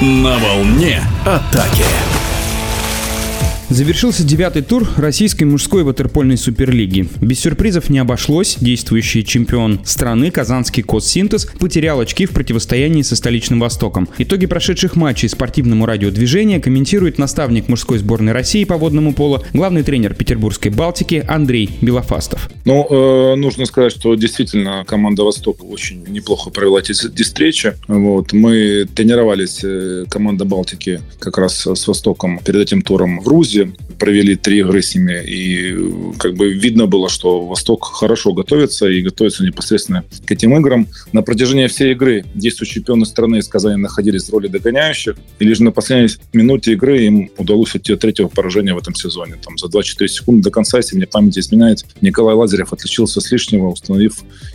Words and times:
На 0.00 0.38
волне 0.38 1.02
атаки. 1.24 1.84
Завершился 3.70 4.24
девятый 4.24 4.62
тур 4.62 4.88
российской 4.96 5.44
мужской 5.44 5.82
ватерпольной 5.82 6.38
суперлиги. 6.38 7.06
Без 7.20 7.40
сюрпризов 7.40 7.90
не 7.90 7.98
обошлось. 7.98 8.56
Действующий 8.58 9.22
чемпион 9.26 9.80
страны 9.84 10.30
Казанский 10.30 10.82
Коссинтез 10.82 11.44
потерял 11.60 12.00
очки 12.00 12.24
в 12.24 12.30
противостоянии 12.30 13.02
со 13.02 13.14
столичным 13.14 13.60
Востоком. 13.60 14.08
Итоги 14.16 14.46
прошедших 14.46 14.96
матчей 14.96 15.28
спортивному 15.28 15.84
радиодвижения 15.84 16.60
комментирует 16.60 17.18
наставник 17.18 17.68
мужской 17.68 17.98
сборной 17.98 18.32
России 18.32 18.64
по 18.64 18.78
водному 18.78 19.12
полу, 19.12 19.42
главный 19.52 19.82
тренер 19.82 20.14
Петербургской 20.14 20.70
Балтики 20.70 21.22
Андрей 21.28 21.68
Белофастов. 21.82 22.48
Ну, 22.64 22.86
э, 22.88 23.34
нужно 23.36 23.66
сказать, 23.66 23.92
что 23.92 24.14
действительно 24.14 24.84
команда 24.86 25.24
Восток 25.24 25.58
очень 25.62 26.04
неплохо 26.08 26.48
провела 26.48 26.80
эти, 26.80 26.92
встречи. 27.22 27.74
Вот. 27.86 28.32
Мы 28.32 28.86
тренировались, 28.94 29.60
э, 29.62 30.06
команда 30.08 30.46
Балтики, 30.46 31.02
как 31.18 31.36
раз 31.36 31.66
с 31.66 31.86
Востоком 31.86 32.38
перед 32.38 32.62
этим 32.62 32.80
туром 32.80 33.20
в 33.20 33.24
Грузии 33.24 33.57
Грузии, 33.58 33.76
провели 33.98 34.36
три 34.36 34.60
игры 34.60 34.80
с 34.80 34.94
ними, 34.94 35.22
и 35.26 36.14
как 36.18 36.34
бы 36.34 36.52
видно 36.52 36.86
было, 36.86 37.08
что 37.08 37.44
Восток 37.44 37.84
хорошо 37.84 38.32
готовится 38.32 38.86
и 38.86 39.02
готовится 39.02 39.44
непосредственно 39.44 40.04
к 40.24 40.30
этим 40.30 40.56
играм. 40.56 40.86
На 41.12 41.22
протяжении 41.22 41.66
всей 41.66 41.92
игры 41.92 42.24
действующие 42.34 42.76
чемпионы 42.76 43.06
страны 43.06 43.38
из 43.38 43.48
Казани 43.48 43.76
находились 43.76 44.28
в 44.28 44.32
роли 44.32 44.46
догоняющих, 44.46 45.16
и 45.40 45.44
лишь 45.44 45.58
на 45.58 45.72
последней 45.72 46.10
минуте 46.32 46.72
игры 46.72 47.02
им 47.04 47.30
удалось 47.38 47.74
уйти 47.74 47.92
от 47.92 48.00
третьего 48.00 48.28
поражения 48.28 48.74
в 48.74 48.78
этом 48.78 48.94
сезоне. 48.94 49.34
Там 49.44 49.58
за 49.58 49.66
2-4 49.66 50.06
секунды 50.06 50.42
до 50.42 50.50
конца, 50.50 50.78
если 50.78 50.96
мне 50.96 51.06
память 51.06 51.38
изменяет, 51.38 51.84
Николай 52.00 52.34
Лазарев 52.36 52.72
отличился 52.72 53.20
с 53.20 53.32
лишнего, 53.32 53.68
установив 53.68 54.14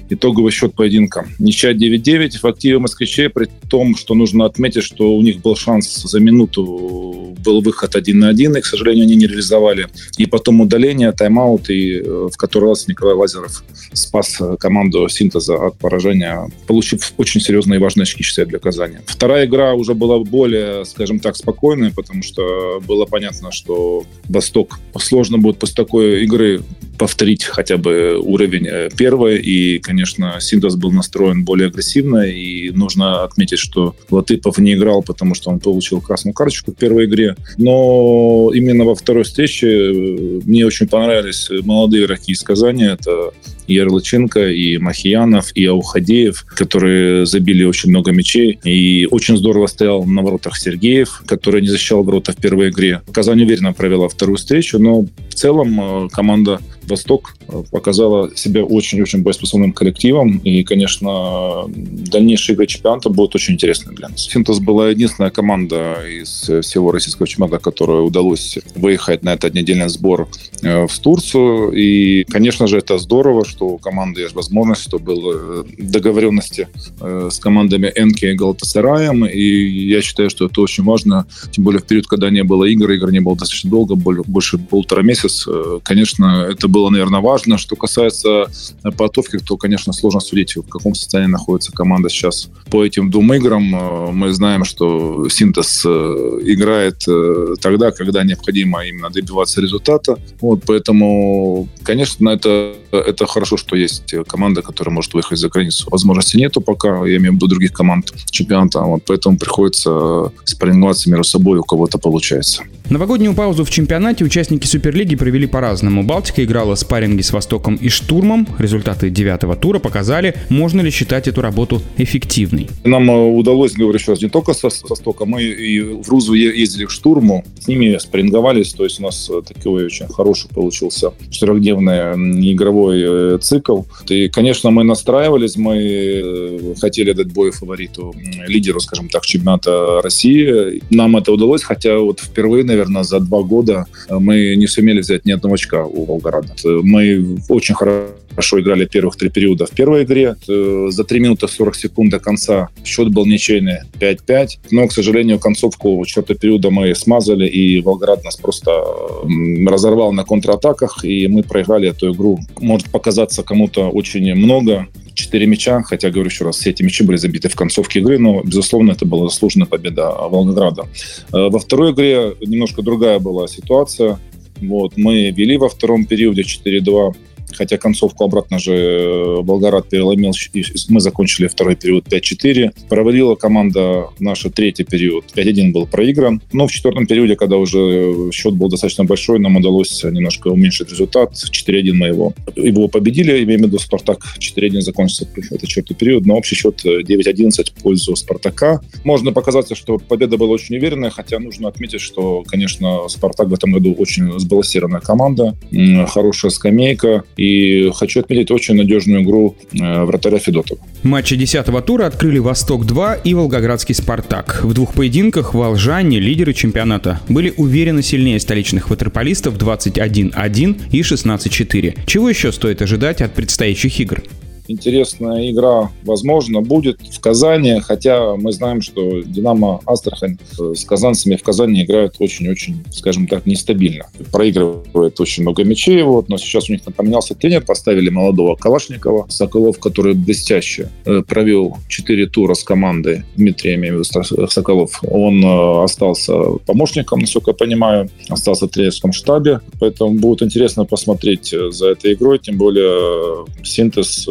итоговый 0.10 0.52
счет 0.52 0.74
поединка. 0.74 1.28
Ничья 1.38 1.74
9-9 1.74 2.40
в 2.42 2.46
активе 2.46 2.80
москвичей, 2.80 3.28
при 3.28 3.50
том, 3.70 3.98
что 3.98 4.14
нужно 4.14 4.46
отметить, 4.46 4.84
что 4.84 5.16
у 5.16 5.22
них 5.22 5.42
был 5.42 5.56
шанс 5.58 6.04
за 6.04 6.20
минуту 6.20 7.36
был 7.44 7.62
выход 7.62 7.96
один 7.96 8.20
на 8.20 8.30
один, 8.30 8.56
и, 8.56 8.62
к 8.62 8.66
сожалению, 8.66 8.93
они 9.02 9.16
не 9.16 9.28
реализовали. 9.28 9.88
И 10.18 10.26
потом 10.26 10.62
удаление, 10.62 11.12
тайм-аут, 11.12 11.70
и 11.70 12.00
э, 12.00 12.30
в 12.32 12.38
который 12.38 12.70
раз 12.70 12.88
Николай 12.88 13.16
Лазеров 13.16 13.64
спас 13.94 14.38
э, 14.40 14.56
команду 14.60 15.08
синтеза 15.10 15.56
от 15.56 15.78
поражения, 15.78 16.50
получив 16.68 17.14
очень 17.18 17.42
серьезные 17.42 17.80
и 17.80 17.82
важные 17.82 18.04
очки, 18.04 18.24
считаю, 18.24 18.48
для 18.48 18.60
Казани. 18.60 18.98
Вторая 19.06 19.46
игра 19.46 19.74
уже 19.74 19.94
была 19.94 20.20
более, 20.20 20.86
скажем 20.86 21.20
так, 21.20 21.36
спокойная, 21.36 21.92
потому 21.92 22.24
что 22.24 22.82
было 22.88 23.06
понятно, 23.06 23.52
что 23.52 24.04
Восток 24.30 24.80
сложно 24.98 25.38
будет 25.38 25.60
после 25.60 25.76
такой 25.76 26.24
игры 26.24 26.62
повторить 27.04 27.44
хотя 27.44 27.76
бы 27.76 28.18
уровень 28.18 28.66
э, 28.66 28.90
первой. 28.96 29.38
И, 29.38 29.80
конечно, 29.80 30.40
Синтез 30.40 30.78
был 30.78 30.94
настроен 30.94 31.44
более 31.44 31.68
агрессивно. 31.68 32.26
И 32.26 32.70
нужно 32.70 33.24
отметить, 33.24 33.60
что 33.60 33.94
Латыпов 34.10 34.58
не 34.58 34.74
играл, 34.74 35.04
потому 35.04 35.36
что 35.36 35.50
он 35.50 35.60
получил 35.60 36.00
красную 36.00 36.34
карточку 36.34 36.72
в 36.72 36.76
первой 36.76 37.04
игре. 37.04 37.36
Но 37.58 38.52
именно 38.54 38.86
во 38.86 38.96
второй 38.96 39.26
встрече 39.26 39.68
э, 39.68 40.42
мне 40.46 40.66
очень 40.66 40.88
понравились 40.88 41.50
молодые 41.66 42.06
игроки 42.06 42.32
из 42.32 42.42
Казани. 42.42 42.86
Это 42.86 43.34
и 43.68 43.76
Ярлыченко, 43.76 44.50
и 44.50 44.78
Махиянов, 44.78 45.56
и 45.56 45.66
Аухадеев, 45.66 46.44
которые 46.44 47.26
забили 47.26 47.64
очень 47.64 47.90
много 47.90 48.12
мячей. 48.12 48.60
И 48.64 49.08
очень 49.10 49.38
здорово 49.38 49.68
стоял 49.68 50.04
на 50.06 50.22
воротах 50.22 50.58
Сергеев, 50.58 51.24
который 51.26 51.62
не 51.62 51.68
защищал 51.68 52.04
ворота 52.04 52.32
в 52.32 52.38
первой 52.38 52.70
игре. 52.70 53.02
Казань 53.12 53.44
уверенно 53.44 53.74
провела 53.74 54.08
вторую 54.08 54.38
встречу, 54.38 54.80
но 54.80 55.02
в 55.02 55.34
целом 55.34 56.06
э, 56.06 56.10
команда 56.10 56.60
«Восток» 56.88 57.36
показала 57.72 58.36
себя 58.36 58.64
очень-очень 58.64 59.22
боеспособным 59.22 59.74
коллективом. 59.74 60.38
И, 60.40 60.64
конечно, 60.64 61.66
дальнейшие 61.68 62.56
игры 62.56 62.68
чемпионата 62.68 63.10
будут 63.10 63.36
очень 63.36 63.54
интересны 63.54 63.94
для 63.94 64.10
нас. 64.10 64.22
«Синтез» 64.22 64.60
была 64.60 64.90
единственная 64.90 65.32
команда 65.32 65.98
из 66.08 66.50
всего 66.66 66.92
российского 66.92 67.28
чемпионата, 67.28 67.60
которой 67.60 68.06
удалось 68.06 68.58
выехать 68.76 69.24
на 69.24 69.34
этот 69.34 69.54
недельный 69.54 69.90
сбор 69.90 70.28
э, 70.62 70.88
в 70.88 71.00
Турцию. 71.00 71.72
И, 71.72 72.24
конечно 72.26 72.68
же, 72.68 72.78
это 72.78 72.98
здорово, 72.98 73.46
что 73.54 73.68
у 73.68 73.78
команды 73.78 74.22
есть 74.22 74.36
возможность, 74.36 74.82
что 74.82 75.00
было 75.00 75.66
договоренности 75.78 76.68
э, 77.00 77.30
с 77.32 77.40
командами 77.40 77.92
Энки 77.96 78.26
и 78.26 78.34
Галтасараем. 78.34 79.26
И 79.26 79.88
я 79.88 80.02
считаю, 80.02 80.30
что 80.30 80.46
это 80.46 80.62
очень 80.62 80.84
важно, 80.84 81.26
тем 81.52 81.64
более 81.64 81.82
в 81.82 81.86
период, 81.86 82.08
когда 82.08 82.30
не 82.30 82.44
было 82.44 82.66
игр, 82.66 82.90
игр 82.92 83.12
не 83.12 83.20
было 83.20 83.36
достаточно 83.36 83.70
долго, 83.70 83.96
больше 83.96 84.58
полтора 84.58 85.04
месяца. 85.04 85.52
Э, 85.52 85.80
конечно, 85.84 86.48
это 86.50 86.68
было, 86.68 86.90
наверное, 86.90 87.22
важно. 87.22 87.58
Что 87.58 87.76
касается 87.76 88.48
подготовки, 88.84 89.38
то, 89.38 89.58
конечно, 89.58 89.94
сложно 89.94 90.20
судить, 90.20 90.56
в 90.56 90.64
каком 90.64 90.96
состоянии 90.96 91.32
находится 91.32 91.72
команда 91.72 92.10
сейчас 92.10 92.50
по 92.72 92.84
этим 92.84 93.12
двум 93.12 93.34
играм. 93.34 93.76
Э, 93.76 94.12
мы 94.12 94.34
знаем, 94.34 94.66
что 94.66 95.30
синтез 95.30 95.86
играет 95.86 97.06
тогда, 97.62 97.92
когда 97.92 98.24
необходимо 98.24 98.86
именно 98.86 99.10
добиваться 99.10 99.62
результата. 99.62 100.18
Вот, 100.42 100.64
поэтому, 100.66 101.68
конечно, 101.84 102.30
это, 102.30 102.74
это 102.92 103.26
хорошо 103.26 103.43
хорошо, 103.44 103.58
что 103.58 103.76
есть 103.76 104.16
команда, 104.28 104.62
которая 104.62 104.96
может 104.96 105.14
выехать 105.14 105.38
за 105.38 105.50
границу. 105.50 105.88
Возможности 105.92 106.38
нету 106.38 106.62
пока, 106.62 107.06
я 107.06 107.18
имею 107.18 107.34
в 107.34 107.36
виду 107.36 107.48
других 107.48 107.74
команд 107.74 108.14
чемпионата, 108.30 108.80
вот 108.80 109.04
поэтому 109.06 109.38
приходится 109.38 110.32
спарринговаться 110.46 111.10
между 111.10 111.26
собой, 111.26 111.60
у 111.60 111.64
кого-то 111.64 111.98
получается. 111.98 112.64
Новогоднюю 112.90 113.34
паузу 113.34 113.64
в 113.64 113.70
чемпионате 113.70 114.26
участники 114.26 114.68
Суперлиги 114.68 115.16
провели 115.16 115.48
по-разному. 115.48 116.04
Балтика 116.04 116.44
играла 116.44 116.76
спарринги 116.76 117.22
с 117.22 117.32
Востоком 117.32 117.76
и 117.76 117.90
Штурмом. 117.90 118.48
Результаты 118.60 119.10
девятого 119.10 119.56
тура 119.56 119.80
показали, 119.80 120.36
можно 120.50 120.82
ли 120.82 120.92
считать 120.92 121.28
эту 121.28 121.42
работу 121.42 121.82
эффективной. 121.98 122.68
Нам 122.84 123.10
э, 123.10 123.14
удалось, 123.14 123.74
говорю 123.74 123.98
еще 123.98 124.12
раз, 124.12 124.22
не 124.22 124.30
только 124.30 124.54
со, 124.54 124.70
Востоком, 124.88 125.30
мы 125.30 125.44
и 125.44 125.80
в 125.80 126.10
Рузу 126.10 126.34
ездили 126.34 126.86
к 126.86 126.92
Штурму, 126.92 127.46
с 127.60 127.68
ними 127.68 127.98
спарринговались, 127.98 128.74
то 128.74 128.84
есть 128.84 129.00
у 129.00 129.04
нас 129.04 129.30
э, 129.30 129.42
такой 129.48 129.86
очень 129.86 130.08
хороший 130.08 130.50
получился 130.50 131.14
четырехдневный 131.30 132.54
игровой 132.54 133.02
э, 133.02 133.38
цикл. 133.42 133.84
И, 134.10 134.28
конечно, 134.28 134.72
мы 134.72 134.84
настраивались, 134.84 135.56
мы 135.56 136.76
хотели 136.80 137.14
дать 137.14 137.32
бой 137.32 137.52
фавориту, 137.52 138.14
лидеру, 138.48 138.80
скажем 138.82 139.08
так, 139.10 139.26
чемпионата 139.26 140.02
России. 140.02 140.82
Нам 140.90 141.16
это 141.18 141.32
удалось, 141.32 141.64
хотя 141.64 141.98
вот 141.98 142.20
впервые, 142.20 142.64
наверное, 142.64 142.83
за 142.86 143.20
два 143.20 143.44
года 143.44 143.86
мы 144.10 144.56
не 144.56 144.68
сумели 144.68 145.02
взять 145.02 145.26
ни 145.26 145.32
одного 145.32 145.56
очка 145.56 145.86
у 145.86 146.06
Волгограда. 146.06 146.54
Мы 146.64 147.38
очень 147.50 147.76
хорошо 147.76 148.60
играли 148.60 148.86
первых 148.86 149.16
три 149.16 149.30
периода 149.30 149.66
в 149.66 149.72
первой 149.72 150.04
игре. 150.04 150.36
За 150.48 151.04
3 151.04 151.20
минуты 151.20 151.48
40 151.48 151.76
секунд 151.76 152.12
до 152.12 152.20
конца 152.20 152.70
счет 152.84 153.10
был 153.10 153.26
ничейный 153.26 153.80
5-5. 154.00 154.48
Но, 154.72 154.88
к 154.88 154.92
сожалению, 154.92 155.40
концовку 155.40 156.04
четвертого 156.06 156.40
периода 156.40 156.70
мы 156.72 156.96
смазали, 156.96 157.48
и 157.48 157.80
Волгоград 157.82 158.24
нас 158.24 158.36
просто 158.38 158.72
разорвал 159.68 160.12
на 160.14 160.24
контратаках, 160.24 161.06
и 161.06 161.28
мы 161.28 161.44
проиграли 161.44 161.90
эту 161.90 162.12
игру. 162.12 162.40
Может 162.60 162.90
показаться 162.90 163.44
кому-то 163.44 163.90
очень 163.90 164.34
много, 164.34 164.88
4 165.14 165.46
мяча, 165.46 165.82
хотя, 165.84 166.10
говорю 166.10 166.30
еще 166.30 166.46
раз, 166.46 166.58
все 166.58 166.72
эти 166.72 166.84
мячи 166.84 167.04
были 167.04 167.18
забиты 167.18 167.50
в 167.50 167.56
концовке 167.56 168.00
игры, 168.00 168.18
но, 168.20 168.42
безусловно, 168.44 168.92
это 168.92 169.06
была 169.06 169.30
заслуженная 169.30 169.68
победа 169.68 170.12
Волгограда. 170.12 170.84
Э, 171.32 171.50
во 171.50 171.60
второй 171.60 171.92
игре 171.92 172.36
немножко 172.42 172.82
другая 172.82 173.20
была 173.20 173.48
ситуация. 173.48 174.20
Вот, 174.62 174.94
мы 174.98 175.32
вели 175.32 175.58
во 175.58 175.70
втором 175.70 176.06
периоде 176.06 176.44
4-2, 176.44 177.16
хотя 177.56 177.78
концовку 177.78 178.24
обратно 178.26 178.60
же 178.60 178.74
э, 178.74 179.42
Волгоград 179.42 179.90
переломил, 179.90 180.34
мы 180.90 181.00
закончили 181.00 181.48
второй 181.48 181.76
период 181.76 182.08
5-4. 182.08 182.74
Проводила 182.90 183.36
команда 183.36 184.08
наша 184.20 184.50
третий 184.50 184.84
период, 184.84 185.26
5-1 185.36 185.72
был 185.72 185.88
проигран. 185.88 186.42
Но 186.52 186.68
в 186.68 186.72
четвертом 186.72 187.08
периоде, 187.08 187.36
когда 187.36 187.58
уже 187.58 188.32
счет 188.32 188.54
был 188.54 188.70
достаточно 188.70 189.04
большой, 189.06 189.40
нам 189.40 189.58
удалось 189.58 190.04
немножко 190.04 190.50
уменьшить 190.50 190.90
результат. 190.92 191.34
4-1 191.34 191.94
мы 191.94 192.08
его, 192.08 192.34
его 192.56 192.88
победили, 192.88 193.44
имеем 193.44 193.62
в 193.62 193.66
виду 193.66 193.80
Спартак 193.80 194.20
4-1 194.40 194.82
закончился 194.82 195.28
этот 195.52 195.68
четвертый 195.68 195.96
период, 195.96 196.26
но 196.26 196.36
общий 196.36 196.56
счет 196.56 196.84
9-11 196.86 197.72
в 197.76 197.84
пользу 197.84 198.16
Спартака. 198.16 198.82
Можно 199.04 199.32
показаться, 199.32 199.76
что 199.76 199.98
победа 199.98 200.38
была 200.38 200.52
очень 200.52 200.78
уверенная, 200.78 201.10
хотя 201.10 201.40
нужно 201.40 201.68
отметить, 201.68 202.02
что, 202.02 202.44
конечно, 202.44 203.08
Спартак 203.08 203.48
в 203.48 203.54
этом 203.54 203.72
году 203.72 203.94
очень 203.94 204.40
сбалансированная 204.40 205.02
команда, 205.02 205.56
хорошая 206.08 206.52
скамейка, 206.52 207.24
хочу 207.94 208.20
отметить 208.20 208.52
очень 208.52 208.76
надежную 208.76 209.24
игру 209.24 209.56
э, 209.74 210.04
вратаря 210.04 210.40
Федотова. 210.40 210.80
Матчи 211.04 211.34
10-го 211.34 211.82
тура 211.82 212.06
открыли 212.06 212.40
«Восток-2» 212.40 213.20
и 213.24 213.34
«Волгоградский 213.34 213.96
Спартак». 213.96 214.62
В 214.64 214.74
двух 214.74 214.94
поединках 214.94 215.54
волжане, 215.54 216.20
лидеры 216.20 216.54
чемпионата, 216.54 217.20
были 217.30 217.54
уверенно 217.58 218.02
сильнее 218.02 218.40
столичных 218.40 218.90
ватерполистов 218.90 219.56
21-1 219.58 220.82
и 220.92 221.02
16-4. 221.02 222.00
Чего 222.06 222.30
еще 222.30 222.52
стоит 222.52 222.82
ожидать 222.82 223.22
от 223.22 223.34
предстоящих 223.34 224.00
игр? 224.00 224.24
Интересная 224.68 225.50
игра, 225.50 225.92
возможно, 226.04 226.62
будет 226.62 227.00
в 227.02 227.20
Казани, 227.20 227.80
хотя 227.80 228.36
мы 228.36 228.52
знаем, 228.52 228.82
что 228.82 229.22
«Динамо 229.22 229.82
Астрахань» 229.86 230.38
с 230.52 230.86
казанцами 230.86 231.36
в 231.36 231.44
Казани 231.44 231.84
играют 231.84 232.16
очень-очень, 232.20 232.84
скажем 232.92 233.28
так, 233.28 233.46
нестабильно. 233.46 234.06
Проигрывает 234.32 235.20
очень 235.20 235.44
много 235.44 235.64
мячей, 235.64 236.02
вот, 236.04 236.30
но 236.30 236.38
сейчас 236.38 236.70
у 236.70 236.74
них 236.74 236.82
поменялся 236.96 237.36
тренер, 237.36 237.64
поставили 237.64 238.10
молодого 238.10 238.56
Калашникова, 238.56 239.28
Соколов, 239.30 239.80
который 239.80 240.14
блестяще 240.14 240.90
э, 241.06 241.22
провел 241.28 241.78
4 241.88 242.28
тура 242.28 242.54
с 242.54 242.64
командой, 242.64 243.24
Дмитрий, 243.36 243.72
я 243.72 243.76
имею 243.76 244.00
виду 244.00 244.50
Соколов, 244.50 245.02
он 245.04 245.44
э, 245.44 245.84
остался 245.84 246.34
помощником, 246.66 247.20
насколько 247.20 247.52
я 247.52 247.56
понимаю, 247.56 248.10
остался 248.30 248.68
в 248.68 248.70
тренерском 248.70 249.12
штабе, 249.12 249.62
поэтому 249.80 250.20
будет 250.20 250.42
интересно 250.42 250.86
посмотреть 250.86 251.54
э, 251.54 251.72
за 251.72 251.90
этой 251.90 252.14
игрой, 252.14 252.40
тем 252.40 252.58
более 252.58 253.46
синтез, 253.64 254.28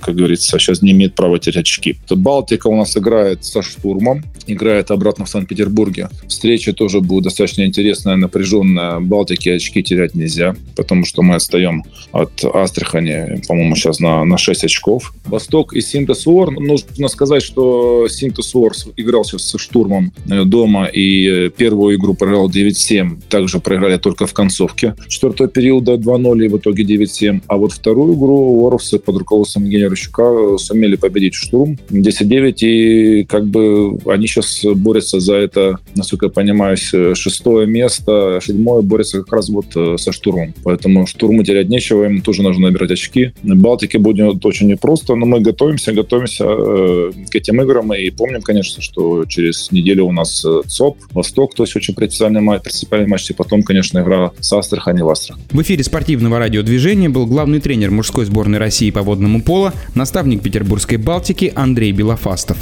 как 0.00 0.14
говорится, 0.14 0.58
сейчас 0.58 0.82
не 0.82 0.92
имеет 0.92 1.14
права 1.14 1.38
терять 1.38 1.66
очки. 1.66 1.96
Балтика 2.10 2.68
у 2.68 2.76
нас 2.76 2.96
играет 2.96 3.44
со 3.44 3.62
штурмом, 3.62 4.24
играет 4.46 4.90
обратно 4.90 5.24
в 5.24 5.28
Санкт-Петербурге. 5.28 6.08
Встреча 6.28 6.72
тоже 6.72 7.00
будет 7.00 7.24
достаточно 7.24 7.64
интересная, 7.64 8.16
напряженная. 8.16 9.00
Балтике 9.00 9.54
очки 9.54 9.82
терять 9.82 10.14
нельзя, 10.14 10.54
потому 10.76 11.04
что 11.04 11.22
мы 11.22 11.34
отстаем 11.34 11.84
от 12.12 12.44
Астрахани, 12.44 13.42
по-моему, 13.46 13.76
сейчас 13.76 14.00
на, 14.00 14.24
на 14.24 14.38
6 14.38 14.64
очков. 14.64 15.12
Восток 15.26 15.74
и 15.74 15.80
Синтез 15.80 16.26
Уор. 16.26 16.52
Нужно 16.52 17.08
сказать, 17.08 17.42
что 17.42 18.08
Синтез 18.08 18.54
Уор 18.54 18.72
играл 18.96 19.24
сейчас 19.24 19.42
со 19.42 19.58
штурмом 19.58 20.12
э, 20.30 20.44
дома 20.44 20.86
и 20.86 21.46
э, 21.46 21.50
первую 21.50 21.96
игру 21.96 22.14
проиграл 22.14 22.50
9-7. 22.50 23.22
Также 23.28 23.60
проиграли 23.60 23.96
только 23.96 24.26
в 24.26 24.32
концовке 24.32 24.94
четвертого 25.08 25.48
периода 25.48 25.94
2-0 25.94 26.44
и 26.44 26.48
в 26.48 26.58
итоге 26.58 26.84
9-7. 26.84 27.42
А 27.46 27.56
вот 27.56 27.72
вторую 27.72 28.14
игру 28.14 28.36
Уоровцы 28.62 28.98
под 28.98 29.16
руководством 29.16 29.55
Евгения 29.64 29.88
Рощука 29.88 30.56
сумели 30.58 30.96
победить 30.96 31.34
штурм 31.34 31.78
10-9. 31.90 32.54
И 32.60 33.24
как 33.24 33.46
бы 33.46 33.98
они 34.06 34.26
сейчас 34.26 34.64
борются 34.64 35.20
за 35.20 35.34
это, 35.36 35.78
насколько 35.94 36.26
я 36.26 36.30
понимаю, 36.30 36.76
шестое 36.76 37.66
место. 37.66 38.40
Седьмое 38.42 38.82
борется 38.82 39.22
как 39.22 39.32
раз 39.32 39.48
вот 39.48 39.66
э, 39.74 39.96
со 39.98 40.12
штурмом. 40.12 40.54
Поэтому 40.64 41.06
штурму 41.06 41.44
терять 41.44 41.68
нечего, 41.68 42.04
им 42.04 42.20
тоже 42.20 42.42
нужно 42.42 42.68
набирать 42.68 42.90
очки. 42.90 43.32
Балтике 43.42 43.98
будет 43.98 44.44
очень 44.44 44.68
непросто, 44.68 45.14
но 45.14 45.26
мы 45.26 45.40
готовимся, 45.40 45.92
готовимся 45.92 46.44
э, 46.44 47.12
к 47.30 47.34
этим 47.34 47.60
играм 47.62 47.92
и 47.94 48.10
помним, 48.10 48.42
конечно, 48.42 48.82
что 48.82 49.24
через 49.26 49.70
неделю 49.72 50.06
у 50.06 50.12
нас 50.12 50.44
э, 50.44 50.62
ЦОП, 50.66 50.98
Восток, 51.12 51.54
то 51.54 51.64
есть 51.64 51.76
очень 51.76 51.94
принципиальный 51.94 52.40
матч, 52.40 52.62
принципиальный 52.62 53.08
матч, 53.08 53.30
и 53.30 53.34
потом, 53.34 53.62
конечно, 53.62 54.00
игра 54.00 54.32
с 54.40 54.52
Астрахани 54.52 55.02
в 55.02 55.08
Астрах. 55.08 55.38
В 55.50 55.62
эфире 55.62 55.84
спортивного 55.84 56.38
радиодвижения 56.38 57.08
был 57.08 57.26
главный 57.26 57.60
тренер 57.60 57.90
мужской 57.90 58.24
сборной 58.24 58.58
России 58.58 58.90
по 58.90 59.02
водному 59.02 59.42
поло, 59.46 59.72
наставник 59.94 60.42
Петербургской 60.42 60.98
Балтики 60.98 61.52
Андрей 61.54 61.92
Белофастов. 61.92 62.58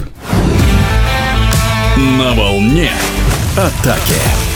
На 1.97 2.35
волне 2.35 2.91
атаки. 3.57 4.54